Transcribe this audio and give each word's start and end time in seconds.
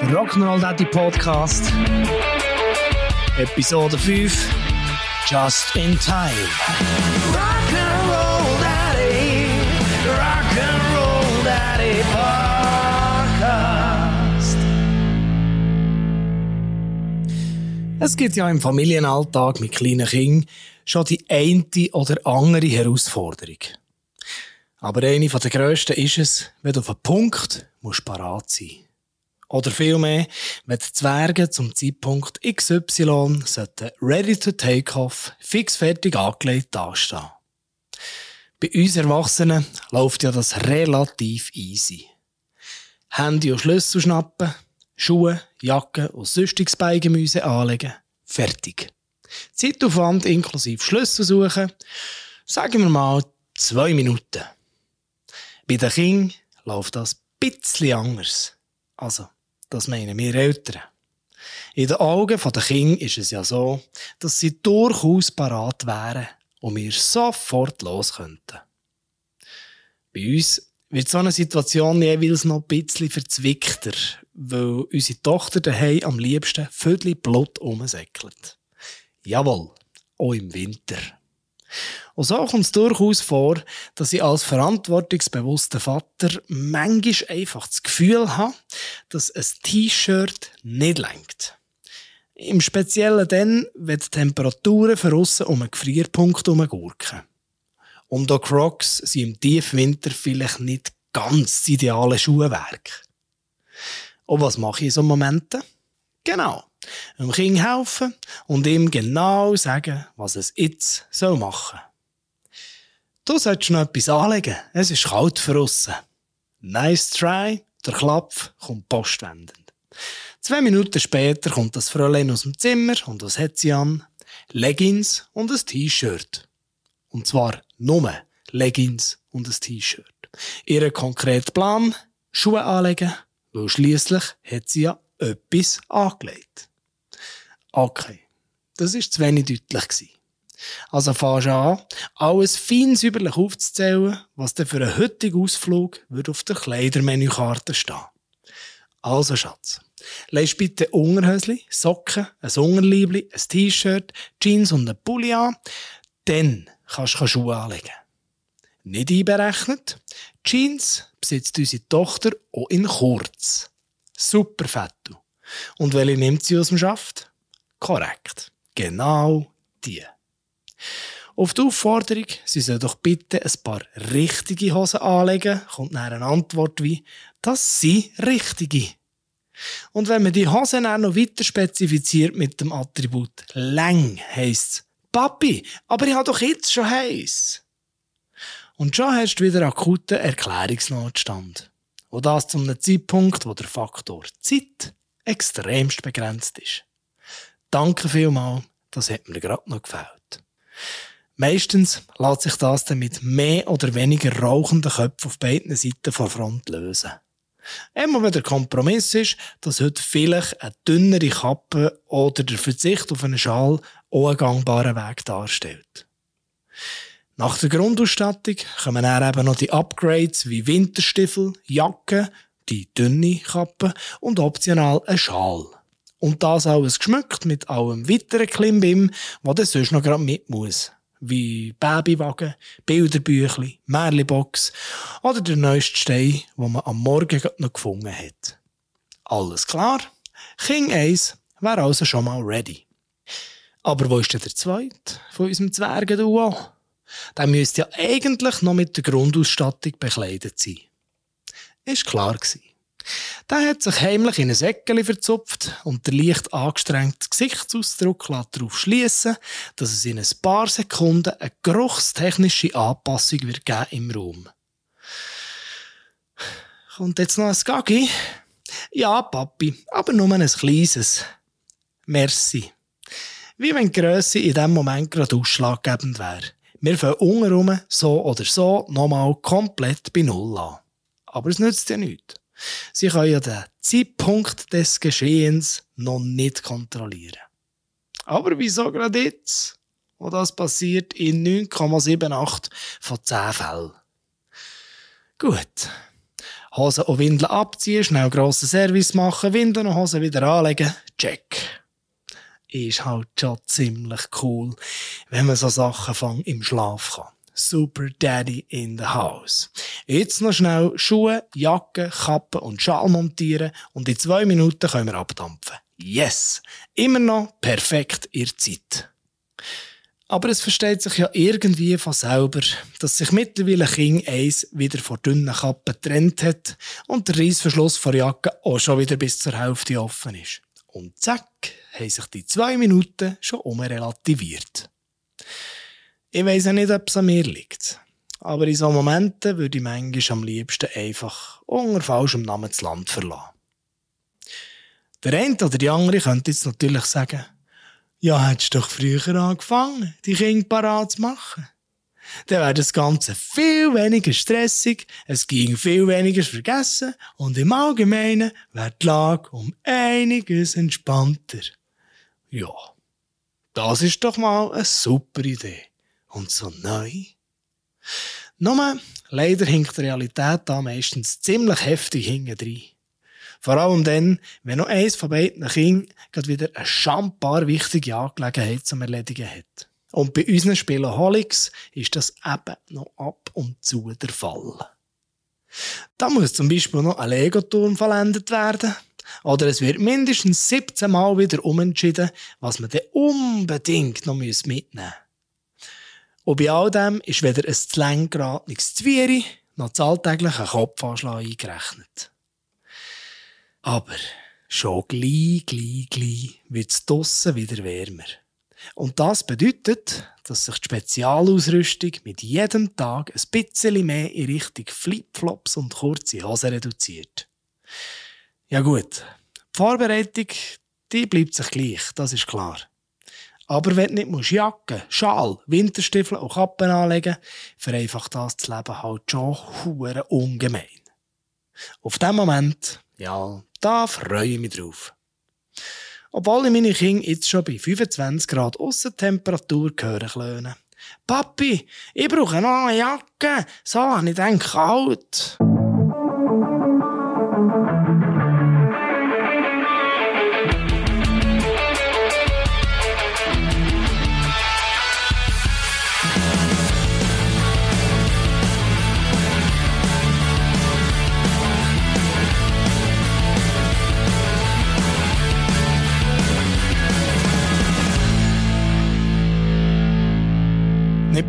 Der 0.00 0.08
Rock'n'Roll 0.14 0.60
Daddy 0.60 0.86
Podcast. 0.86 1.70
Episode 3.36 3.98
5. 3.98 4.48
Just 5.28 5.76
in 5.76 5.98
Time. 5.98 6.32
Rock'n'Roll 7.34 8.46
Daddy. 8.60 9.46
Rock'n'Roll 10.08 11.44
Daddy 11.44 12.02
Podcast. 13.42 14.56
Es 18.00 18.16
gibt 18.16 18.36
ja 18.36 18.48
im 18.48 18.60
Familienalltag 18.60 19.60
mit 19.60 19.72
kleinen 19.72 20.06
Kindern 20.06 20.46
schon 20.86 21.04
die 21.04 21.22
eine 21.28 21.64
oder 21.92 22.16
andere 22.24 22.66
Herausforderung. 22.66 23.58
Aber 24.82 25.06
eine 25.06 25.28
der 25.28 25.50
grössten 25.50 25.92
ist 25.92 26.18
es, 26.18 26.50
wenn 26.62 26.72
du 26.72 26.80
auf 26.80 26.88
einen 26.88 26.98
Punkt 27.04 27.66
musst 27.82 28.04
parat 28.04 28.50
sein. 28.50 28.88
Oder 29.48 29.70
vielmehr, 29.70 30.26
wenn 30.66 30.78
die 30.78 30.92
Zwerge 30.92 31.48
zum 31.50 31.72
Zeitpunkt 31.72 32.40
XY 32.42 33.42
sollten 33.44 33.90
ready 34.00 34.36
to 34.36 34.50
take 34.50 34.92
off, 34.98 35.32
fix 35.38 35.76
fertig 35.76 36.16
angelegt 36.16 36.74
dastehen. 36.74 37.30
Bei 38.58 38.70
uns 38.74 38.96
Erwachsenen 38.96 39.64
läuft 39.92 40.24
ja 40.24 40.32
das 40.32 40.66
relativ 40.66 41.50
easy. 41.54 42.08
Handy 43.08 43.52
und 43.52 43.60
Schlüssel 43.60 44.00
schnappen, 44.00 44.52
Schuhe, 44.96 45.40
Jacke 45.60 46.10
und 46.10 46.26
sonstiges 46.26 46.74
Beigemüse 46.74 47.44
anlegen. 47.44 47.92
Fertig. 48.24 48.88
Zeitaufwand 49.54 50.26
inklusive 50.26 50.82
Schlüssel 50.82 51.24
suchen, 51.24 51.70
sagen 52.44 52.82
wir 52.82 52.88
mal 52.88 53.22
zwei 53.54 53.94
Minuten. 53.94 54.42
Bei 55.66 55.76
den 55.76 55.90
Kindern 55.90 56.34
läuft 56.64 56.96
das 56.96 57.14
ein 57.14 57.20
bisschen 57.38 57.96
anders. 57.96 58.56
Also, 58.96 59.28
das 59.70 59.88
meinen 59.88 60.18
wir 60.18 60.34
Eltern. 60.34 60.82
In 61.74 61.88
den 61.88 61.96
Augen 61.96 62.38
der 62.38 62.62
Kinder 62.62 63.00
ist 63.00 63.18
es 63.18 63.30
ja 63.30 63.42
so, 63.42 63.82
dass 64.18 64.38
sie 64.38 64.60
durchaus 64.62 65.30
parat 65.30 65.86
wären 65.86 66.28
und 66.60 66.76
wir 66.76 66.92
sofort 66.92 67.82
los 67.82 68.14
könnten. 68.14 68.58
Bei 70.12 70.34
uns 70.34 70.72
wird 70.90 71.08
so 71.08 71.18
eine 71.18 71.32
Situation 71.32 72.02
jeweils 72.02 72.44
noch 72.44 72.60
ein 72.60 72.66
bisschen 72.68 73.10
verzwickter, 73.10 73.92
weil 74.34 74.82
unsere 74.92 75.20
Tochter 75.22 75.60
daheim 75.60 76.02
am 76.04 76.18
liebsten 76.18 76.68
Vögel 76.70 77.14
Blut 77.14 77.58
umsäckelt. 77.58 78.58
Jawohl, 79.24 79.70
auch 80.18 80.32
im 80.34 80.52
Winter. 80.52 80.98
Und 82.14 82.24
so 82.24 82.44
kommt 82.46 82.64
es 82.64 82.72
durchaus 82.72 83.20
vor, 83.20 83.62
dass 83.94 84.12
ich 84.12 84.22
als 84.22 84.44
verantwortungsbewusster 84.44 85.80
Vater 85.80 86.42
manchmal 86.48 87.36
einfach 87.36 87.66
das 87.66 87.82
Gefühl 87.82 88.36
habe, 88.36 88.54
dass 89.08 89.30
ein 89.30 89.44
T-Shirt 89.62 90.50
nicht 90.62 90.98
lenkt. 90.98 91.58
Im 92.34 92.60
Speziellen 92.60 93.28
dann, 93.28 93.66
wenn 93.74 93.98
die 93.98 94.08
Temperaturen 94.08 95.12
aussen 95.12 95.46
um 95.46 95.62
einen 95.62 95.70
Gefrierpunkt 95.70 96.44
gurken. 96.44 97.22
Und 98.08 98.30
auch 98.30 98.42
Crocs 98.42 98.98
sind 98.98 99.22
im 99.22 99.40
tiefen 99.40 99.78
Winter 99.78 100.10
vielleicht 100.10 100.60
nicht 100.60 100.92
ganz 101.12 101.60
das 101.60 101.68
ideale 101.68 102.18
Schuhwerk. 102.18 103.04
Und 104.26 104.40
was 104.40 104.58
mache 104.58 104.80
ich 104.80 104.86
in 104.86 104.90
so 104.90 105.02
Momenten? 105.02 105.62
Genau. 106.24 106.64
Dem 107.18 107.32
Kind 107.32 107.62
helfen 107.62 108.14
und 108.46 108.66
ihm 108.66 108.90
genau 108.90 109.56
sagen, 109.56 110.06
was 110.16 110.36
es 110.36 110.52
jetzt 110.56 111.06
machen 111.20 111.78
soll. 111.78 111.80
Du 113.24 113.38
solltest 113.38 113.70
noch 113.70 113.82
etwas 113.82 114.08
anlegen. 114.08 114.56
Es 114.72 114.90
ist 114.90 115.04
kalt 115.04 115.38
für 115.38 115.58
aussen. 115.58 115.94
Nice 116.60 117.10
try. 117.10 117.64
Der 117.86 117.94
Klapf 117.94 118.52
kommt 118.58 118.88
postwendend. 118.88 119.72
Zwei 120.40 120.60
Minuten 120.60 120.98
später 120.98 121.50
kommt 121.50 121.76
das 121.76 121.88
Fräulein 121.88 122.30
aus 122.30 122.42
dem 122.42 122.56
Zimmer 122.58 122.94
und 123.06 123.22
was 123.22 123.38
hat 123.38 123.58
sie 123.58 123.72
an? 123.72 124.04
Leggings 124.50 125.28
und 125.32 125.50
ein 125.50 125.58
T-Shirt. 125.58 126.48
Und 127.08 127.26
zwar 127.26 127.62
nur 127.78 128.12
Leggings 128.50 129.18
und 129.30 129.46
ein 129.48 129.54
T-Shirt. 129.60 130.30
Ihr 130.66 130.90
konkreter 130.90 131.52
Plan? 131.52 131.94
Schuhe 132.32 132.64
anlegen, 132.64 133.14
weil 133.52 133.68
schliesslich 133.68 134.24
hat 134.44 134.68
sie 134.68 134.82
ja 134.82 135.00
etwas 135.18 135.80
angelegt. 135.88 136.70
Okay, 137.72 138.20
das 138.76 138.94
ist 138.94 139.14
zu 139.14 139.22
wenig 139.22 139.46
deutlich 139.46 139.88
gewesen. 139.88 140.10
Also 140.90 141.14
fährst 141.14 141.46
du 141.46 141.54
an, 141.54 141.82
alles 142.14 142.56
fein 142.56 142.94
säuberlich 142.94 143.36
aufzuzählen, 143.36 144.18
was 144.36 144.54
denn 144.54 144.66
für 144.66 144.76
einen 144.76 144.96
heutigen 144.96 145.42
Ausflug 145.42 146.00
würde 146.08 146.30
auf 146.30 146.44
der 146.44 146.54
Kleidermenükarte 146.56 147.74
stehen. 147.74 147.96
Also 149.00 149.34
Schatz, 149.34 149.80
legst 150.30 150.58
bitte 150.58 150.88
Unterhösli, 150.88 151.64
Socken, 151.70 152.28
ein 152.40 152.50
Unterliebli, 152.50 153.28
ein 153.32 153.42
T-Shirt, 153.48 154.12
Jeans 154.40 154.70
und 154.70 154.88
ein 154.88 154.96
Pulli 155.02 155.32
an, 155.32 155.56
dann 156.26 156.70
kannst 156.86 157.20
du 157.20 157.26
Schuhe 157.26 157.56
anlegen. 157.56 157.90
Nicht 158.84 159.10
einberechnet, 159.10 159.98
Jeans 160.44 161.08
besitzt 161.20 161.58
unsere 161.58 161.88
Tochter 161.88 162.32
auch 162.52 162.68
in 162.68 162.86
kurz. 162.86 163.70
Super 164.16 164.68
fetto. 164.68 165.18
Und 165.78 165.94
welche 165.94 166.16
nimmt 166.16 166.44
sie 166.44 166.58
aus 166.58 166.68
dem 166.68 166.78
Schaft? 166.78 167.31
Korrekt. 167.82 168.52
Genau 168.76 169.52
die. 169.84 170.04
Auf 171.34 171.52
die 171.52 171.62
Aufforderung, 171.62 172.26
sie 172.44 172.60
soll 172.60 172.78
doch 172.78 172.94
bitte 172.94 173.42
ein 173.44 173.52
paar 173.64 173.82
richtige 174.12 174.72
Hosen 174.72 175.00
anlegen, 175.00 175.60
kommt 175.66 175.92
dann 175.92 176.12
eine 176.12 176.24
Antwort 176.24 176.80
wie, 176.80 177.02
das 177.40 177.80
sind 177.80 178.12
richtige. 178.24 178.86
Und 179.90 180.06
wenn 180.06 180.22
man 180.22 180.32
die 180.32 180.46
Hosen 180.46 180.86
auch 180.86 180.96
noch 180.96 181.16
weiter 181.16 181.42
spezifiziert 181.42 182.36
mit 182.36 182.60
dem 182.60 182.72
Attribut 182.72 183.46
lang, 183.54 184.16
heisst 184.32 184.84
Papi, 185.10 185.66
aber 185.88 186.06
ich 186.06 186.14
habe 186.14 186.30
doch 186.30 186.40
jetzt 186.40 186.72
schon 186.72 186.88
heiß. 186.88 187.64
Und 188.76 188.94
schon 188.94 189.12
hast 189.12 189.34
du 189.34 189.44
wieder 189.44 189.66
akuten 189.66 190.18
Erklärungsnotstand. 190.18 191.72
Und 192.10 192.26
das 192.26 192.46
zu 192.46 192.58
einem 192.58 192.80
Zeitpunkt, 192.80 193.44
wo 193.44 193.54
der 193.54 193.66
Faktor 193.66 194.24
Zeit 194.38 194.94
extremst 195.24 196.02
begrenzt 196.02 196.60
ist. 196.60 196.84
Danke 197.72 198.06
vielmals, 198.10 198.64
das 198.90 199.10
hat 199.10 199.30
mir 199.30 199.40
gerade 199.40 199.62
noch 199.64 199.80
gefällt. 199.80 200.44
Meistens 201.36 202.02
lässt 202.18 202.42
sich 202.42 202.56
das 202.56 202.84
dann 202.84 202.98
mit 202.98 203.22
mehr 203.22 203.66
oder 203.66 203.94
weniger 203.94 204.38
rauchenden 204.40 204.92
Köpfen 204.92 205.26
auf 205.26 205.38
beiden 205.38 205.74
Seiten 205.74 206.12
von 206.12 206.28
Front 206.28 206.68
lösen. 206.68 207.12
Immer 207.94 208.22
wenn 208.22 208.32
der 208.32 208.42
Kompromiss 208.42 209.14
ist, 209.14 209.38
dass 209.62 209.80
heute 209.80 210.02
vielleicht 210.02 210.60
eine 210.60 210.74
dünnere 210.86 211.30
Kappe 211.30 211.98
oder 212.08 212.44
der 212.44 212.58
Verzicht 212.58 213.10
auf 213.10 213.24
einen 213.24 213.38
Schal 213.38 213.80
auch 214.10 214.28
einen 214.28 214.36
gangbaren 214.36 214.94
Weg 214.94 215.24
darstellt. 215.24 216.06
Nach 217.38 217.56
der 217.56 217.70
Grundausstattung 217.70 218.56
kommen 218.84 219.02
dann 219.02 219.26
eben 219.26 219.46
noch 219.46 219.56
die 219.56 219.72
Upgrades 219.72 220.46
wie 220.46 220.66
Winterstiefel, 220.66 221.54
Jacke, 221.64 222.30
die 222.68 222.92
dünne 222.92 223.38
Kappe 223.38 223.94
und 224.20 224.40
optional 224.40 225.00
ein 225.06 225.16
Schal. 225.16 225.64
Und 226.22 226.40
das 226.44 226.68
alles 226.68 227.00
geschmückt 227.00 227.46
mit 227.46 227.68
allem 227.68 228.08
weiteren 228.08 228.46
Klimbim, 228.46 229.10
was 229.42 229.56
dann 229.56 229.66
sonst 229.66 229.90
noch 229.90 230.04
gerade 230.04 230.22
mit 230.22 230.48
muss. 230.48 230.92
Wie 231.18 231.72
Babywagen, 231.80 232.54
Bilderbüchli, 232.86 233.80
Märlibox 233.86 234.72
oder 235.24 235.40
der 235.40 235.56
neueste 235.56 235.96
Stein, 235.96 236.42
den 236.56 236.72
man 236.72 236.82
am 236.84 236.98
Morgen 236.98 237.42
noch 237.58 237.72
gefunden 237.72 238.16
hat. 238.16 238.56
Alles 239.24 239.66
klar? 239.66 240.00
King 240.58 240.92
1 240.92 241.38
wäre 241.58 241.82
also 241.82 242.04
schon 242.04 242.24
mal 242.24 242.40
ready. 242.40 242.86
Aber 243.82 244.08
wo 244.08 244.20
ist 244.20 244.32
denn 244.32 244.42
der 244.42 244.54
zweite 244.54 245.18
von 245.32 245.46
unserem 245.46 245.72
Zwergenduo? 245.72 246.56
Der 247.36 247.48
müsste 247.48 247.80
ja 247.80 247.88
eigentlich 247.94 248.62
noch 248.62 248.74
mit 248.74 248.96
der 248.96 249.02
Grundausstattung 249.02 249.94
bekleidet 249.98 250.56
sein. 250.56 250.78
Ist 251.84 252.06
klar 252.06 252.34
gewesen. 252.34 252.62
Der 253.50 253.68
hat 253.68 253.82
sich 253.82 254.00
heimlich 254.00 254.38
in 254.38 254.50
ein 254.50 254.54
Säckchen 254.54 255.04
verzupft 255.04 255.72
und 255.84 256.06
der 256.06 256.14
leicht 256.14 256.52
angestrengte 256.52 257.28
Gesichtsausdruck 257.28 258.28
lässt 258.28 258.56
darauf 258.56 258.78
schließen, 258.78 259.36
dass 259.76 259.92
es 259.92 260.04
in 260.04 260.18
ein 260.18 260.26
paar 260.40 260.68
Sekunden 260.68 261.34
eine 261.38 261.52
geruchstechnische 261.62 262.74
Anpassung 262.74 263.42
wird 263.42 263.64
geben 263.64 263.86
im 263.90 264.10
Raum. 264.10 264.48
Kommt 266.96 267.18
jetzt 267.18 267.38
noch 267.38 267.46
ein 267.46 267.56
Gagi? 267.64 268.08
Ja, 268.92 269.22
Papi, 269.22 269.84
aber 269.88 270.12
nur 270.12 270.32
ein 270.32 270.46
kleines. 270.46 271.24
Merci. 272.06 272.72
Wie 273.56 273.74
wenn 273.74 273.90
die 273.90 274.00
Grösse 274.00 274.38
in 274.38 274.54
diesem 274.54 274.72
Moment 274.72 275.10
gerade 275.10 275.36
ausschlaggebend 275.36 276.18
wäre. 276.18 276.42
Wir 276.80 276.98
fangen 276.98 277.14
untenrum 277.14 277.78
so 277.88 278.24
oder 278.24 278.44
so 278.44 278.86
nochmal 278.88 279.34
komplett 279.36 280.12
bei 280.12 280.22
Null 280.22 280.58
an. 280.58 280.78
Aber 281.26 281.48
es 281.48 281.58
nützt 281.58 281.88
ja 281.90 281.96
nichts. 281.96 282.41
Sie 282.92 283.08
können 283.08 283.32
ja 283.32 283.40
den 283.40 283.64
Zeitpunkt 283.80 284.72
des 284.72 285.00
Geschehens 285.00 285.84
noch 285.96 286.20
nicht 286.20 286.62
kontrollieren. 286.62 287.38
Aber 288.24 288.58
wieso 288.58 288.90
gerade 288.92 289.22
jetzt? 289.22 289.78
wo 290.22 290.30
das 290.30 290.54
passiert 290.54 291.12
in 291.14 291.44
9,78 291.44 292.70
von 293.00 293.18
10 293.22 293.52
Fällen. 293.52 293.92
Gut. 295.38 295.90
Hosen 296.76 297.04
und 297.04 297.18
Windeln 297.18 297.50
abziehen, 297.50 298.04
schnell 298.04 298.30
grossen 298.30 298.68
Service 298.68 299.14
machen, 299.14 299.52
Windeln 299.52 299.88
und 299.88 299.96
Hosen 299.96 300.22
wieder 300.22 300.42
anlegen. 300.44 300.94
Check. 301.18 301.56
Ist 302.68 303.04
halt 303.04 303.28
schon 303.38 303.58
ziemlich 303.66 304.22
cool, 304.42 304.74
wenn 305.28 305.46
man 305.46 305.56
so 305.56 305.68
Sachen 305.68 306.14
fang 306.14 306.40
im 306.42 306.62
Schlaf 306.62 307.16
kann. 307.16 307.28
Super 307.54 308.08
Daddy 308.18 308.64
in 308.68 308.98
the 308.98 309.04
house. 309.04 309.70
Jetzt 310.06 310.40
noch 310.40 310.52
schnell 310.52 310.92
Schuhe, 310.96 311.44
Jacke, 311.54 312.10
Kappe 312.10 312.60
und 312.60 312.80
Schal 312.80 313.08
montieren 313.08 313.72
und 313.92 314.08
in 314.08 314.18
zwei 314.18 314.44
Minuten 314.44 314.88
können 314.88 315.06
wir 315.06 315.14
abdampfen. 315.14 315.76
Yes! 315.98 316.62
Immer 316.94 317.18
noch 317.18 317.60
perfekt 317.60 318.28
ihr 318.32 318.48
Zeit. 318.56 319.08
Aber 320.28 320.48
es 320.48 320.62
versteht 320.62 321.02
sich 321.02 321.18
ja 321.18 321.28
irgendwie 321.34 321.98
von 321.98 322.14
selber, 322.14 322.62
dass 323.00 323.18
sich 323.18 323.32
mittlerweile 323.32 323.84
King 323.84 324.26
1 324.26 324.68
wieder 324.72 324.98
von 324.98 325.18
dünnen 325.24 325.54
Kappen 325.54 325.92
getrennt 325.92 326.42
hat 326.42 326.78
und 327.06 327.28
der 327.28 327.38
Reissverschluss 327.38 327.98
von 327.98 328.12
der 328.12 328.24
Jacke 328.24 328.50
auch 328.64 328.78
schon 328.78 328.98
wieder 328.98 329.16
bis 329.16 329.38
zur 329.38 329.52
Hälfte 329.52 330.00
offen 330.00 330.34
ist. 330.34 330.62
Und 330.86 331.18
zack, 331.18 331.72
haben 331.92 332.08
sich 332.08 332.26
die 332.26 332.46
zwei 332.46 332.78
Minuten 332.78 333.36
schon 333.40 333.60
umrelativiert. 333.60 334.88
Ich 336.34 336.46
weiss 336.46 336.64
ja 336.64 336.72
nicht, 336.72 336.90
ob 336.90 337.10
es 337.10 337.16
an 337.18 337.26
mir 337.26 337.44
liegt. 337.44 338.00
Aber 338.40 338.66
in 338.66 338.74
solchen 338.74 338.94
Momenten 338.94 339.58
würde 339.58 339.76
ich 339.76 339.84
manchmal 339.84 340.38
am 340.38 340.44
liebsten 340.44 340.88
einfach 340.94 341.60
unter 341.66 342.00
falschem 342.00 342.40
Namen 342.40 342.70
das 342.70 342.80
Land 342.80 343.10
verlassen. 343.10 343.50
Der 345.22 345.38
eine 345.38 345.56
oder 345.56 345.76
die 345.76 345.90
andere 345.90 346.20
könnte 346.20 346.50
jetzt 346.50 346.64
natürlich 346.64 347.04
sagen, 347.04 347.44
ja, 348.20 348.48
hättest 348.48 348.72
du 348.72 348.78
doch 348.78 348.88
früher 348.88 349.26
angefangen, 349.36 350.14
die 350.24 350.32
Kinder 350.32 350.66
parat 350.66 351.12
zu 351.12 351.20
machen. 351.20 351.68
Dann 352.46 352.60
wäre 352.60 352.74
das 352.74 352.94
Ganze 352.94 353.34
viel 353.34 353.92
weniger 353.92 354.32
stressig, 354.32 355.06
es 355.26 355.46
ging 355.46 355.76
viel 355.76 356.06
weniger 356.06 356.44
vergessen 356.44 357.14
und 357.36 357.58
im 357.58 357.72
Allgemeinen 357.72 358.52
wäre 358.72 358.94
die 359.02 359.06
Lage 359.06 359.50
um 359.50 359.74
einiges 359.84 360.76
entspannter. 360.76 361.60
Ja, 362.48 362.72
das 363.74 364.00
ist 364.00 364.24
doch 364.24 364.38
mal 364.38 364.72
eine 364.72 364.86
super 364.86 365.44
Idee. 365.44 365.91
Und 366.32 366.50
so 366.50 366.72
neu. 366.82 367.10
Nur, 368.56 368.98
leider 369.28 369.66
hinkt 369.66 369.96
die 369.98 370.02
Realität 370.02 370.62
da 370.64 370.80
meistens 370.80 371.40
ziemlich 371.40 371.84
heftig 371.84 372.26
hinten 372.26 372.56
drin. 372.56 372.82
Vor 373.60 373.76
allem 373.76 374.02
dann, 374.02 374.40
wenn 374.62 374.78
noch 374.78 374.86
eins 374.86 375.14
von 375.14 375.28
beiden 375.28 375.68
Kindern 375.68 376.08
wieder 376.46 376.68
eine 376.74 376.86
schambar 376.86 377.66
wichtige 377.66 378.16
Angelegenheit 378.16 378.86
zum 378.86 379.02
Erledigen 379.02 379.48
hat. 379.48 379.88
Und 380.10 380.32
bei 380.32 380.46
unseren 380.46 380.74
Spielaholics 380.74 381.70
ist 381.92 382.16
das 382.16 382.34
eben 382.44 382.76
noch 382.88 383.12
ab 383.16 383.50
und 383.52 383.82
zu 383.84 384.12
der 384.14 384.30
Fall. 384.30 384.88
Da 386.16 386.30
muss 386.30 386.54
zum 386.54 386.68
Beispiel 386.68 387.02
noch 387.02 387.18
ein 387.18 387.30
Lego-Turm 387.30 387.96
vollendet 387.96 388.50
werden. 388.50 388.94
Oder 389.44 389.66
es 389.66 389.80
wird 389.80 389.98
mindestens 389.98 390.68
17 390.68 391.10
Mal 391.10 391.36
wieder 391.38 391.64
umentschieden, 391.64 392.30
was 392.60 392.78
man 392.78 392.90
dann 392.90 393.02
unbedingt 393.12 394.26
noch 394.26 394.34
mitnehmen 394.34 394.86
muss. 394.94 395.22
Und 396.44 396.56
bei 396.56 396.70
all 396.70 396.90
dem 396.90 397.20
ist 397.24 397.42
weder 397.42 397.66
ein 397.66 397.74
zu 397.74 398.00
lang 398.00 398.30
geratenes 398.30 398.94
Zwieri 398.94 399.44
noch 399.76 399.90
das 399.90 400.00
alltägliche 400.06 400.64
Kopfanschlag 400.64 401.38
eingerechnet. 401.38 402.32
Aber 403.82 404.16
schon 404.68 405.04
gleich, 405.08 405.64
gleich, 405.66 406.06
gleich 406.10 406.60
wird 406.68 406.90
es 406.90 407.04
draussen 407.06 407.54
wieder 407.54 407.82
wärmer. 407.84 408.24
Und 408.94 409.20
das 409.20 409.46
bedeutet, 409.46 410.28
dass 410.44 410.64
sich 410.64 410.78
die 410.78 410.86
Spezialausrüstung 410.86 412.12
mit 412.24 412.42
jedem 412.42 412.96
Tag 412.96 413.32
ein 413.34 413.42
bisschen 413.50 414.04
mehr 414.04 414.32
in 414.32 414.46
Richtung 414.46 414.86
Flipflops 414.88 415.76
und 415.76 415.94
kurze 415.94 416.42
Hosen 416.42 416.70
reduziert. 416.70 417.48
Ja 418.68 418.80
gut, 418.80 419.24
die 419.56 419.76
Vorbereitung, 419.76 420.46
die 421.12 421.26
bleibt 421.26 421.54
sich 421.54 421.70
gleich, 421.70 422.10
das 422.14 422.32
ist 422.32 422.46
klar. 422.46 422.80
Aber 423.66 423.96
wenn 423.96 424.16
du 424.16 424.24
nicht 424.24 424.50
Jacke, 424.50 425.02
Schal, 425.08 425.58
Winterstiefel 425.66 426.38
und 426.38 426.52
Kappen 426.52 426.90
anlegen 426.90 427.36
vereinfacht 427.76 428.34
das 428.34 428.56
das 428.56 428.68
Leben 428.68 429.02
halt 429.02 429.30
schon 429.30 429.56
ungemein. 430.28 430.86
Auf 432.02 432.18
dem 432.18 432.36
Moment, 432.36 433.00
ja, 433.16 433.62
da 433.80 434.06
freue 434.06 434.48
ich 434.48 434.58
mich 434.58 434.74
drauf. 434.74 435.14
Obwohl 436.30 436.66
ich 436.66 436.72
meine 436.72 436.92
Kinder 436.92 437.26
jetzt 437.28 437.48
schon 437.48 437.64
bei 437.64 437.78
25 437.78 438.48
Grad 438.48 438.78
Aussentemperatur 438.78 439.92
hören 440.00 440.28
klönen. 440.28 440.74
Papi, 441.26 441.86
ich 442.14 442.28
brauche 442.28 442.60
noch 442.60 442.86
eine 442.86 442.98
Jacke, 442.98 443.66
so 443.84 444.00
habe 444.00 444.30
ich 444.30 444.36
dann 444.36 444.58
kalt. 444.58 445.58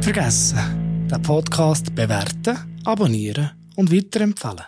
Nicht 0.04 0.16
vergessen, 0.16 1.08
den 1.10 1.22
Podcast 1.22 1.96
bewerten, 1.96 2.82
abonnieren 2.84 3.52
und 3.78 3.90
weiterempfehlen. 3.90 4.60